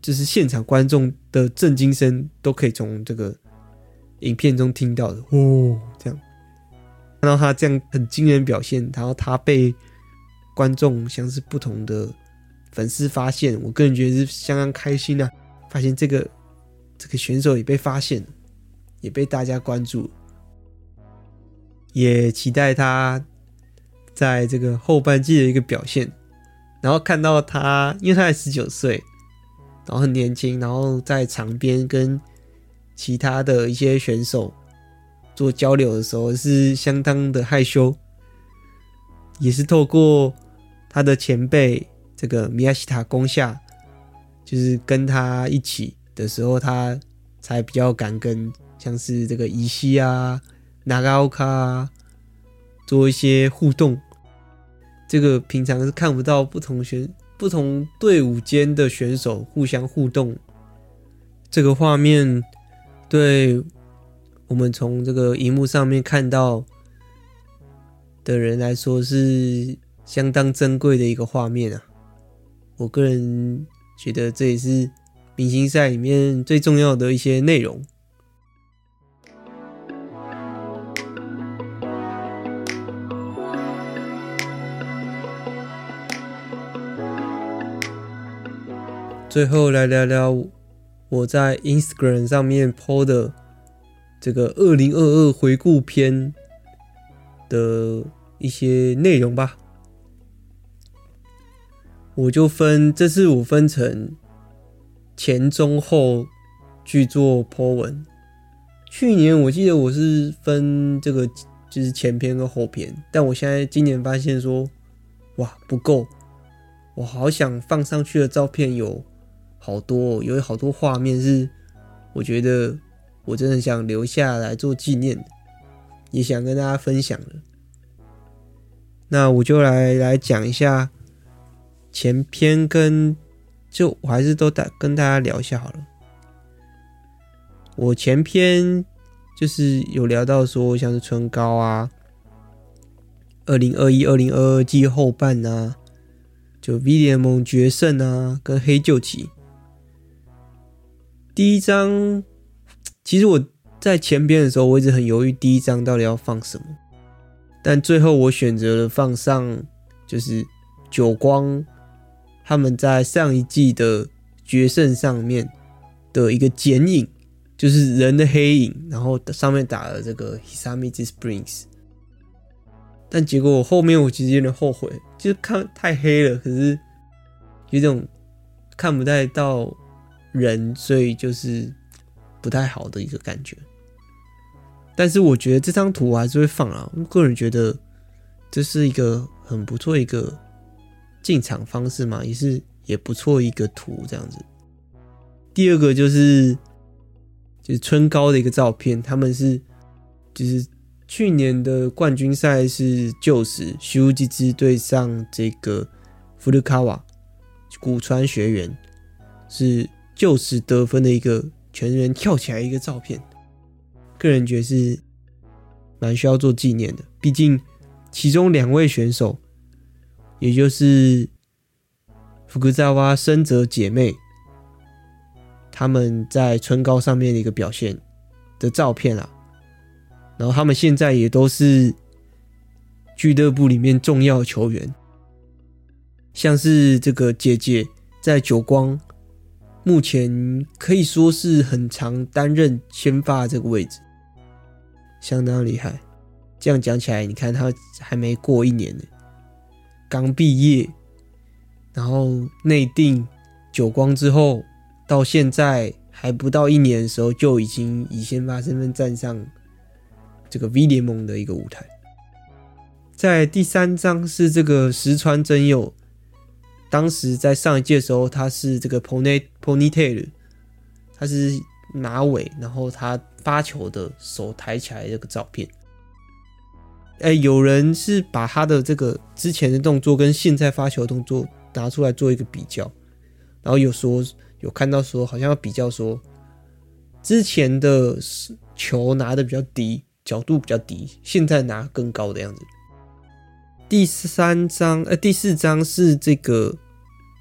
[0.00, 3.34] 就是现场观众的震惊声都可以从这个。
[4.20, 6.20] 影片中听到的哦，这样
[7.20, 9.74] 看到他这样很惊人表现，然后他被
[10.54, 12.08] 观众像是不同的
[12.72, 15.30] 粉丝发现，我个人觉得是相当开心啊！
[15.70, 16.28] 发现这个
[16.96, 18.24] 这个选手也被发现，
[19.00, 20.10] 也被大家关注，
[21.92, 23.24] 也期待他
[24.14, 26.10] 在这个后半季的一个表现。
[26.80, 29.02] 然后看到他，因为他才十九岁，
[29.86, 32.20] 然后很年轻，然后在场边跟。
[32.98, 34.52] 其他的一些选手
[35.36, 37.94] 做交流的时候是相当的害羞，
[39.38, 40.34] 也是透过
[40.90, 43.60] 他的前辈这个米亚西塔攻下，
[44.44, 46.98] 就是跟他一起的时候，他
[47.40, 50.42] 才比较敢跟像是这个伊西啊、
[50.82, 51.88] 纳嘎奥卡啊
[52.84, 53.96] 做一些互动。
[55.08, 57.08] 这个平常是看不到不同选
[57.38, 60.36] 不同队伍间的选手互相互动，
[61.48, 62.42] 这个画面。
[63.08, 63.62] 对
[64.46, 66.64] 我们从这个荧幕上面看到
[68.22, 71.82] 的人来说，是相当珍贵的一个画面啊！
[72.76, 73.66] 我个人
[73.98, 74.90] 觉得这也是
[75.36, 77.82] 明星赛里面最重要的一些内容。
[89.30, 90.57] 最后来聊聊。
[91.10, 93.32] 我在 Instagram 上面 po 的
[94.20, 96.34] 这个二零二二回顾篇
[97.48, 98.04] 的
[98.38, 99.56] 一些内容吧，
[102.14, 104.14] 我就分这次我分成
[105.16, 106.26] 前中后
[106.84, 108.04] 去做 po 文。
[108.90, 111.26] 去年我记得我是分这个
[111.70, 114.68] 就是前篇跟后篇，但我现在今年发现说，
[115.36, 116.06] 哇，不够，
[116.94, 119.02] 我好想放上去的照片有。
[119.58, 121.48] 好多，有好多画面是
[122.14, 122.78] 我觉得
[123.24, 125.22] 我真的想留下来做纪念，
[126.10, 127.26] 也想跟大家分享的。
[129.08, 130.90] 那我就来来讲一下
[131.92, 133.16] 前篇跟，
[133.70, 135.86] 就我还是都大跟大家聊一下好了。
[137.76, 138.84] 我前篇
[139.38, 141.90] 就是有聊到说，像是春高啊，
[143.46, 145.76] 二零二一、二零二二季后半啊，
[146.60, 149.28] 就 V 联盟决胜啊，跟黑旧旗。
[151.38, 152.24] 第一章，
[153.04, 153.40] 其实我
[153.78, 156.64] 在前边的时候，我一直很犹豫，第一章到底要放什么？
[157.62, 159.62] 但最后我选择了放上，
[160.04, 160.44] 就是
[160.90, 161.64] 久光
[162.44, 164.04] 他们在上一季的
[164.44, 165.48] 决胜上面
[166.12, 167.08] 的一个剪影，
[167.56, 171.66] 就是人的黑影，然后上面打了这个 Hisamichi Springs。
[173.08, 176.76] 但结果我后面我其实有点后悔，就是看太黑了，可是
[177.70, 178.04] 有种
[178.76, 179.72] 看不太到
[180.38, 181.72] 人，所以就是
[182.40, 183.56] 不太好的一个感觉。
[184.96, 187.76] 但是我觉得这张图我还是会放啊，我个人觉得
[188.50, 190.36] 这是一个很不错一个
[191.22, 194.38] 进场方式嘛，也是也不错一个图这样子。
[195.54, 196.56] 第二个就是
[197.62, 199.60] 就是春高的一个照片，他们是
[200.34, 200.66] 就是
[201.06, 205.86] 去年的冠军赛是旧时须乌吉之对上这个
[206.38, 207.04] 福鲁卡瓦
[207.80, 208.78] 古川学园，
[209.48, 209.88] 是
[210.18, 213.22] 就此得分的一个全员跳起来一个照片。
[214.18, 214.98] 个人觉得是
[216.00, 217.58] 蛮需要做纪念的，毕竟
[218.10, 219.38] 其中两位选手，
[220.40, 221.28] 也就是
[222.48, 224.12] 福格扎瓦深泽姐妹，
[225.70, 227.96] 他们在春高上面的一个表现
[228.58, 229.30] 的照片啊，
[230.36, 231.94] 然后他们现在也都是
[233.16, 234.92] 俱乐部里面重要球员，
[236.34, 237.86] 像是这个姐姐
[238.20, 238.98] 在久光，
[239.88, 243.98] 目前可以说是很常担任先发这个位置。
[245.18, 245.98] 相当厉害，
[246.60, 249.02] 这样讲起来，你看他还没过一年呢，
[250.10, 250.86] 刚毕业，
[251.94, 253.26] 然后内定
[253.72, 254.62] 久光之后，
[255.06, 259.42] 到现在还不到一年的时候，就已经以先发身份站上
[260.50, 261.86] 这个 V 联盟的一个舞台。
[263.16, 265.94] 在第三张是这个石川真佑，
[266.90, 270.26] 当时在上一届的时候，他是这个 pony ponytail，
[271.16, 271.52] 他是
[271.94, 273.20] 马尾，然后他。
[273.44, 275.66] 发球的手抬起来这个照片，
[277.20, 282.82] 哎，有人是把他的这个之前的动作跟现在发球的动作拿出来做一个比较，
[283.62, 284.22] 然后有说
[284.60, 286.20] 有看到说好像要比较说
[287.22, 288.18] 之前的
[288.76, 292.62] 球拿的比较低，角度比较低，现在拿更高的样子。
[293.88, 296.76] 第三张呃第四张是这个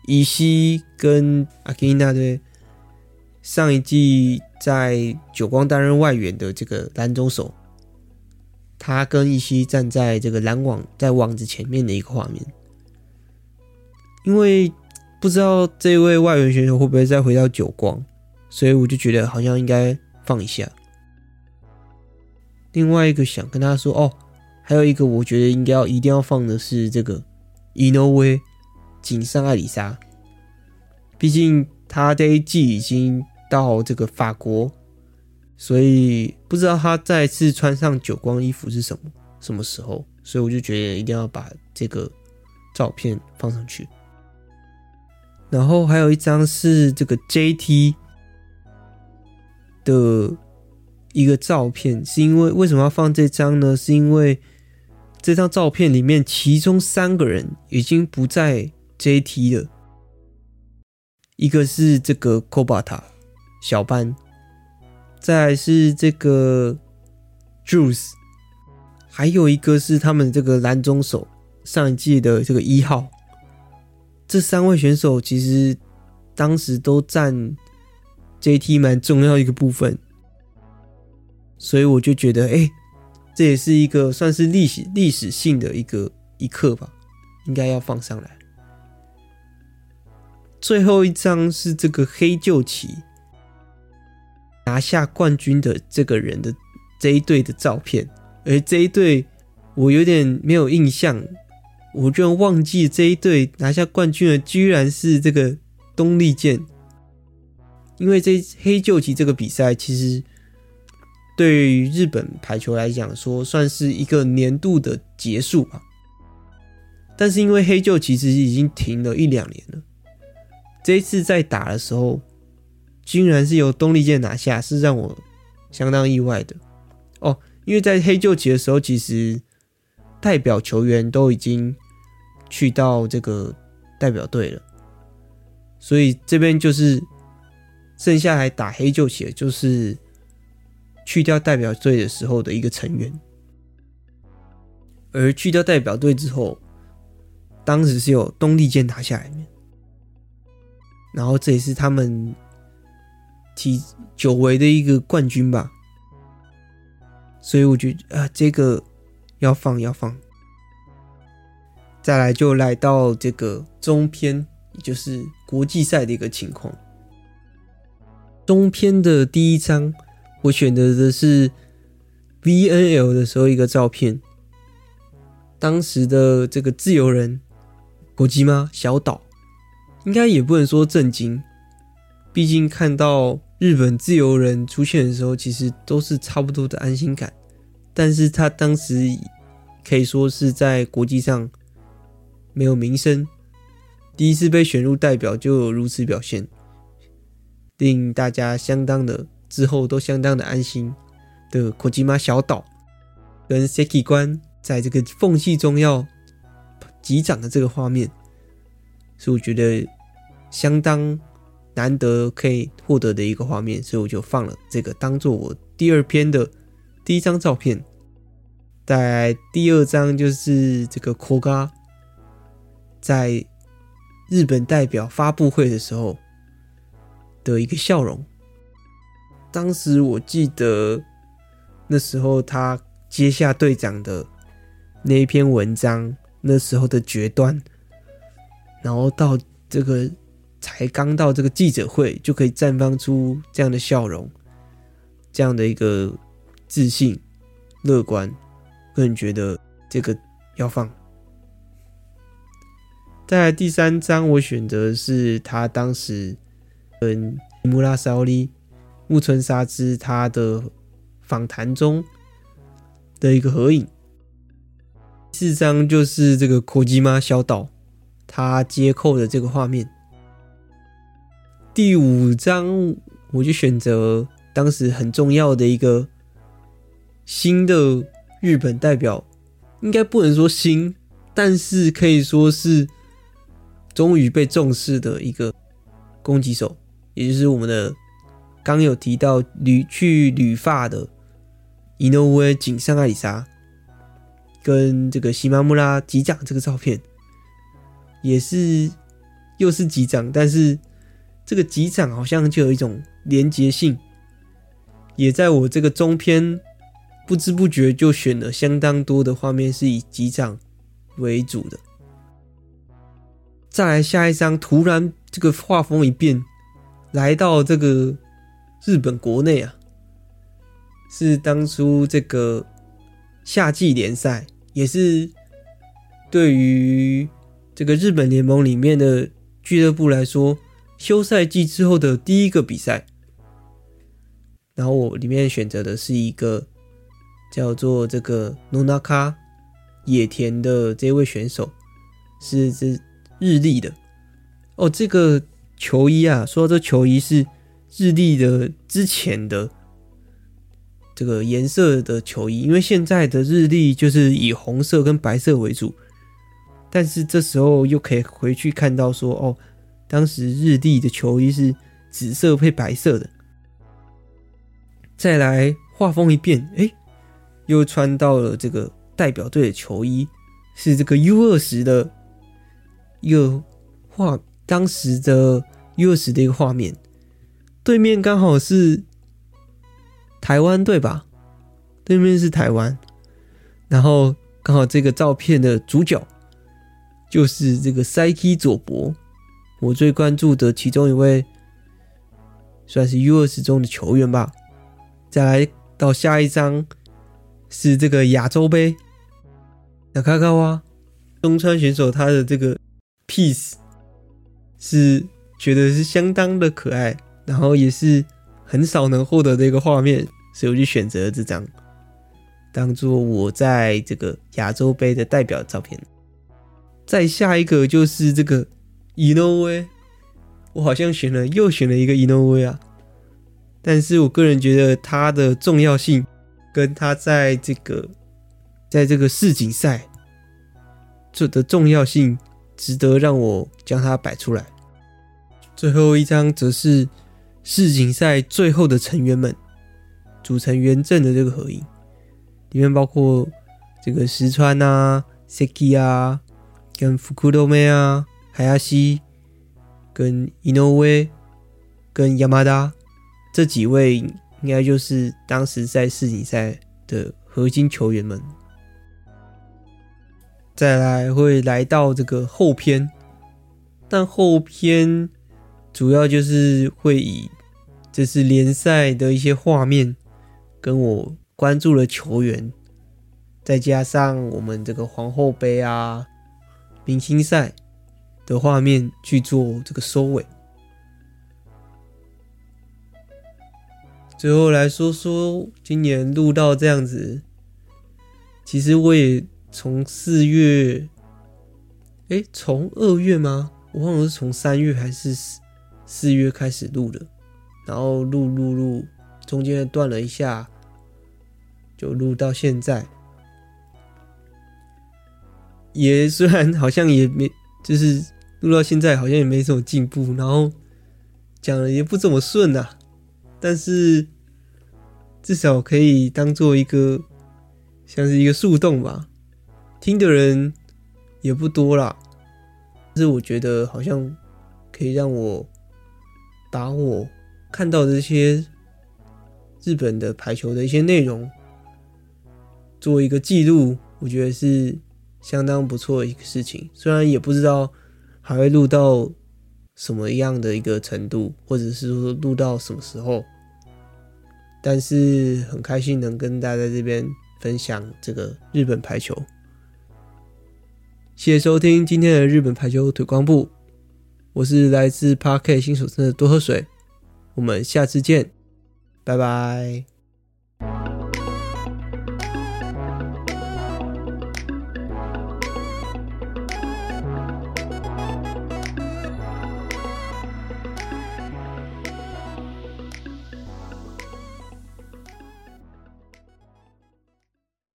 [0.08, 2.40] 伊西跟阿基娜对
[3.42, 4.42] 上一季。
[4.60, 7.54] 在久光担任外援的这个拦中手，
[8.80, 12.44] 他跟一西站在这个拦网在网子前面的一个画面，
[14.24, 14.74] 因为
[15.22, 18.04] 不知道这位外援选手会不会再回到久光，
[18.50, 20.68] 所以我就觉得好像应该放一下。
[22.74, 24.12] 另外一个想跟他说哦，
[24.68, 27.24] 还有一个我觉得应该要一定要放的是这个
[27.72, 28.38] 伊诺威
[29.02, 29.98] 井上爱丽莎，
[31.18, 33.24] 毕竟他这一季已经。
[33.50, 34.70] 到这个法国，
[35.56, 42.12] 所以不知道他再次穿上久光衣服是什么什么时候，所以我就觉得一定要把这个
[42.76, 43.88] 照片放上去。
[45.50, 47.96] 然后还有一张是这个 JT
[49.86, 50.36] 的
[51.14, 53.78] 一个照片，是因为为什么要放这张呢？
[53.78, 54.38] 是因为
[55.22, 59.70] 这张照片里面其中三个人已经不在 JT 了，
[61.36, 63.02] 一个是这个 Kobata。
[63.60, 64.16] 小班，
[65.20, 66.78] 再是这个
[67.66, 68.12] Juice，
[69.10, 71.28] 还有一个是他们这个拦中手
[71.66, 73.10] 上一季的这个一号。
[74.28, 75.76] 这三位选手其实
[76.36, 77.58] 当时都占
[78.40, 79.98] JT 蛮重要一个部分，
[81.58, 82.70] 所以我就觉得，哎、
[83.38, 86.92] 这也是一个算是历史历史性的一个一刻吧，
[87.46, 88.36] 应该要放上来。
[90.60, 92.90] 最后一张是这个黑旧旗。
[94.66, 96.52] 拿下冠军的这个人的
[97.00, 98.10] 这一队的照片，
[98.44, 99.24] 而这一队
[99.76, 101.24] 我有点没有印象，
[101.94, 105.56] 我居然忘记这一队拿下冠军的居然是这个
[105.96, 106.60] 东丽箭，
[108.00, 110.22] 因为这黑旧旗这个比赛其实
[111.38, 115.82] 对于日本排球来讲说算是一个年度的结束吧，
[117.18, 119.82] 但是因为黑旧其实已经停了一两年了，
[120.84, 122.20] 这一次在打的时候。
[123.10, 125.18] 居然是由东丽健拿下，是让我
[125.72, 126.54] 相当意外的
[127.22, 127.38] 哦。
[127.64, 129.42] 因为在黑旧旗的时候，其实
[130.20, 131.74] 代表球员都已经
[132.50, 133.56] 去到这个
[133.98, 134.62] 代表队了，
[135.80, 137.02] 所以这边就是
[137.98, 139.98] 剩下来打黑旧旗的，就是
[141.08, 143.18] 去掉代表队的时候的一个成员。
[145.14, 146.60] 而去掉代表队之后，
[147.64, 149.48] 当时是有东丽健拿下来面，
[151.14, 152.36] 然后这也是他们。
[153.60, 153.82] 体
[154.16, 155.72] 久违的一个冠军吧，
[157.42, 158.84] 所以我觉得啊，这个
[159.40, 160.16] 要放要放。
[162.04, 166.72] 再来就来到这个中篇，也就是国际赛的一个情况。
[168.46, 169.92] 中篇的第一章，
[170.44, 171.52] 我选择的是
[172.44, 174.22] VNL 的时候一个照片。
[175.60, 177.42] 当时的这个自由人
[178.14, 179.22] 国际吗小岛，
[180.06, 181.42] 应该也不能说震惊，
[182.32, 187.34] 毕竟看到日本自由人出现的时候，其实都是差不多的安心感。
[187.94, 189.08] 但是他当时
[189.84, 191.50] 可以说是在国际上
[192.54, 193.28] 没有名声，
[194.16, 196.48] 第一次被选入代表就有如此表现，
[197.80, 200.94] 令大家相当的之后都相当的安心
[201.52, 202.64] 的国际吗小岛
[203.48, 204.42] 跟 Seki 关。
[204.60, 206.06] 在这个缝隙中要
[207.02, 208.12] 击掌的这个画面，
[209.18, 209.88] 是我觉得
[210.52, 211.18] 相当
[211.74, 216.50] 难得可以获得的一个画面，所以我就放了这个当做我第二篇的
[217.06, 217.82] 第一张照片。
[218.86, 221.70] 在第二张就是这个 Koga
[223.00, 223.46] 在
[224.30, 226.18] 日本代表发布会的时候
[227.46, 228.26] 的一个笑容。
[229.52, 231.02] 当时我记得
[231.88, 232.80] 那时候他
[233.10, 234.26] 接下队长的。
[235.04, 237.62] 那一篇文章，那时候的决断，
[238.82, 239.38] 然后到
[239.70, 240.10] 这个
[240.60, 244.30] 才刚到这个记者会，就可以绽放出这样的笑容，
[245.32, 246.14] 这样的一个
[246.68, 247.18] 自信、
[247.84, 248.30] 乐观，
[248.94, 250.18] 个人觉得这个
[250.58, 250.90] 要放。
[253.26, 256.36] 再来第三张，我选择是他当时
[257.00, 258.50] 跟木村沙织、
[259.08, 260.64] 木村沙织他的
[261.22, 262.04] 访谈中
[263.20, 263.88] 的一个合影。
[265.34, 267.70] 四张就是这个国际吗小岛，
[268.26, 269.90] 他接扣的这个画面。
[271.74, 272.96] 第五张
[273.32, 276.08] 我就选择当时很重要的一个
[277.26, 278.04] 新的
[278.42, 279.24] 日本代表，
[279.82, 280.96] 应该不能说新，
[281.36, 282.88] 但是可以说是
[283.94, 285.54] 终于被重视的一个
[286.24, 286.76] 攻击手，
[287.14, 287.94] 也就是我们的
[288.76, 291.08] 刚有提到旅去旅发的
[291.98, 293.48] 伊诺威井上爱里沙。
[294.64, 297.00] 跟这个西马木拉击掌这个照片，
[298.22, 298.92] 也是
[299.60, 300.78] 又是击掌，但是
[301.46, 303.98] 这个击掌好像就有一种连结性，
[305.16, 306.60] 也在我这个中篇
[307.26, 310.60] 不知不觉就选了相当多的画面是以击掌
[311.16, 311.80] 为主的。
[313.70, 316.44] 再来下一张，突然这个画风一变，
[317.14, 318.14] 来到这个
[318.88, 319.76] 日本国内啊，
[321.12, 322.66] 是当初这个
[323.44, 324.48] 夏季联赛。
[324.72, 325.28] 也是
[326.30, 327.28] 对于
[327.74, 329.28] 这个日本联盟里面的
[329.64, 330.58] 俱乐部来说，
[331.00, 333.06] 休赛季之后的第一个比赛。
[334.76, 336.68] 然后我里面选择的是一个
[337.52, 339.36] 叫做这个诺纳卡
[340.06, 341.70] 野田的这位选手，
[342.40, 342.98] 是这
[343.40, 343.92] 日立的。
[344.76, 345.42] 哦，这个
[345.76, 347.44] 球衣啊，说这球衣是
[347.96, 349.70] 日立的之前的。
[351.16, 355.92] 这个颜色的球衣，因为现在的日立就是以红色跟白色为主，
[356.92, 359.58] 但是这时候又可以回去看到说，哦，
[360.08, 361.74] 当时日立的球衣是
[362.12, 363.28] 紫色配白色的。
[365.18, 366.88] 再来画风一变，哎，
[367.66, 370.28] 又穿到了这个代表队的球衣，
[370.76, 372.08] 是这个 U 二十的
[373.22, 373.64] 一个
[374.08, 375.64] 画，当时的
[375.96, 376.96] U 二十的一个画面，
[377.88, 379.02] 对面刚好是。
[380.42, 381.26] 台湾对吧？
[382.06, 382.98] 对面是台湾，
[383.88, 386.26] 然后刚好这个照片的主角
[387.30, 389.14] 就是这个塞基佐博，
[389.82, 391.46] 我最关注的其中一位，
[392.86, 394.52] 算是 U 二十中的球员吧。
[395.30, 395.68] 再来
[395.98, 396.86] 到下一张
[397.70, 398.96] 是这个亚洲杯，
[400.14, 400.82] 那卡卡哇
[401.42, 402.78] 东川选手他的这个
[403.28, 403.74] piece
[404.78, 405.26] 是
[405.60, 407.18] 觉得是相当的可爱，
[407.48, 408.24] 然后也是。
[408.70, 411.66] 很少能获得的一个画面，所以我就选择了这张，
[412.74, 415.98] 当做我在这个亚洲杯的代表照片。
[417.06, 418.68] 再下一个就是这个
[419.16, 419.88] 井上，
[420.74, 422.78] 我好像选了又选了一个井上啊，
[423.82, 426.28] 但是我个人觉得它的重要性
[426.74, 428.06] 跟它在这个
[428.90, 430.02] 在这个世锦赛
[431.32, 432.38] 这的重要性，
[432.76, 434.66] 值得让我将它摆出来。
[435.74, 437.08] 最后一张则是。
[437.70, 439.54] 世锦赛最后的成员们
[440.42, 441.84] 组成圆阵的这个合影，
[442.72, 443.46] 里面包括
[444.02, 446.40] 这个石川啊、Seki 啊、
[446.98, 449.20] 跟福库多梅啊、海亚西、
[450.14, 451.30] 跟井上、
[452.14, 452.94] 跟山田
[453.54, 458.42] 这几位，应该就是当时在世锦赛的核心球员们。
[460.74, 463.12] 再来会来到这个后篇，
[464.08, 465.28] 但后篇
[465.92, 467.50] 主要就是会以
[468.18, 470.16] 这是联赛的一些画面，
[470.82, 472.74] 跟我关注的球员，
[473.64, 476.26] 再加上我们这个皇后杯啊、
[477.06, 477.74] 明星赛
[478.44, 480.44] 的画面去做这个收尾。
[484.36, 487.44] 最后来说说今年录到这样子，
[488.66, 491.08] 其实我也从四月，
[492.30, 493.70] 哎，从二月吗？
[493.92, 495.62] 我忘了是从三月还是四
[496.08, 497.24] 四月开始录的，
[497.88, 499.06] 然后录录录，
[499.46, 500.68] 中间断了一下，
[501.98, 503.04] 就录到现在。
[505.94, 507.50] 也虽然好像也没，
[507.84, 508.24] 就是
[508.60, 510.72] 录到现在好像也没什么进步，然后
[511.62, 512.90] 讲的也不怎么顺呐。
[513.60, 514.28] 但是
[515.42, 517.20] 至少可以当做一个
[518.06, 519.28] 像是一个树洞吧，
[520.00, 520.74] 听的人
[521.42, 522.16] 也不多啦。
[523.16, 524.36] 但是我觉得好像
[524.92, 525.66] 可以让我
[526.72, 527.28] 把我
[527.78, 528.66] 看到这些
[529.84, 531.48] 日本的排球的一些内容
[533.00, 534.98] 做一个记录，我觉得是
[535.42, 536.90] 相当不错的一个事情。
[536.96, 537.94] 虽然也不知道
[538.42, 539.32] 还会录到。
[540.00, 543.44] 什么样的一个程度，或者是说录到什么时候？
[544.84, 547.28] 但是很开心能跟大家在这边
[547.60, 549.36] 分享这个日本排球。
[551.36, 553.70] 谢谢收听今天的日本排球推广部，
[554.54, 556.86] 我是来自 Park 新手村的多喝水，
[557.58, 558.52] 我们下次见，
[559.24, 560.17] 拜拜。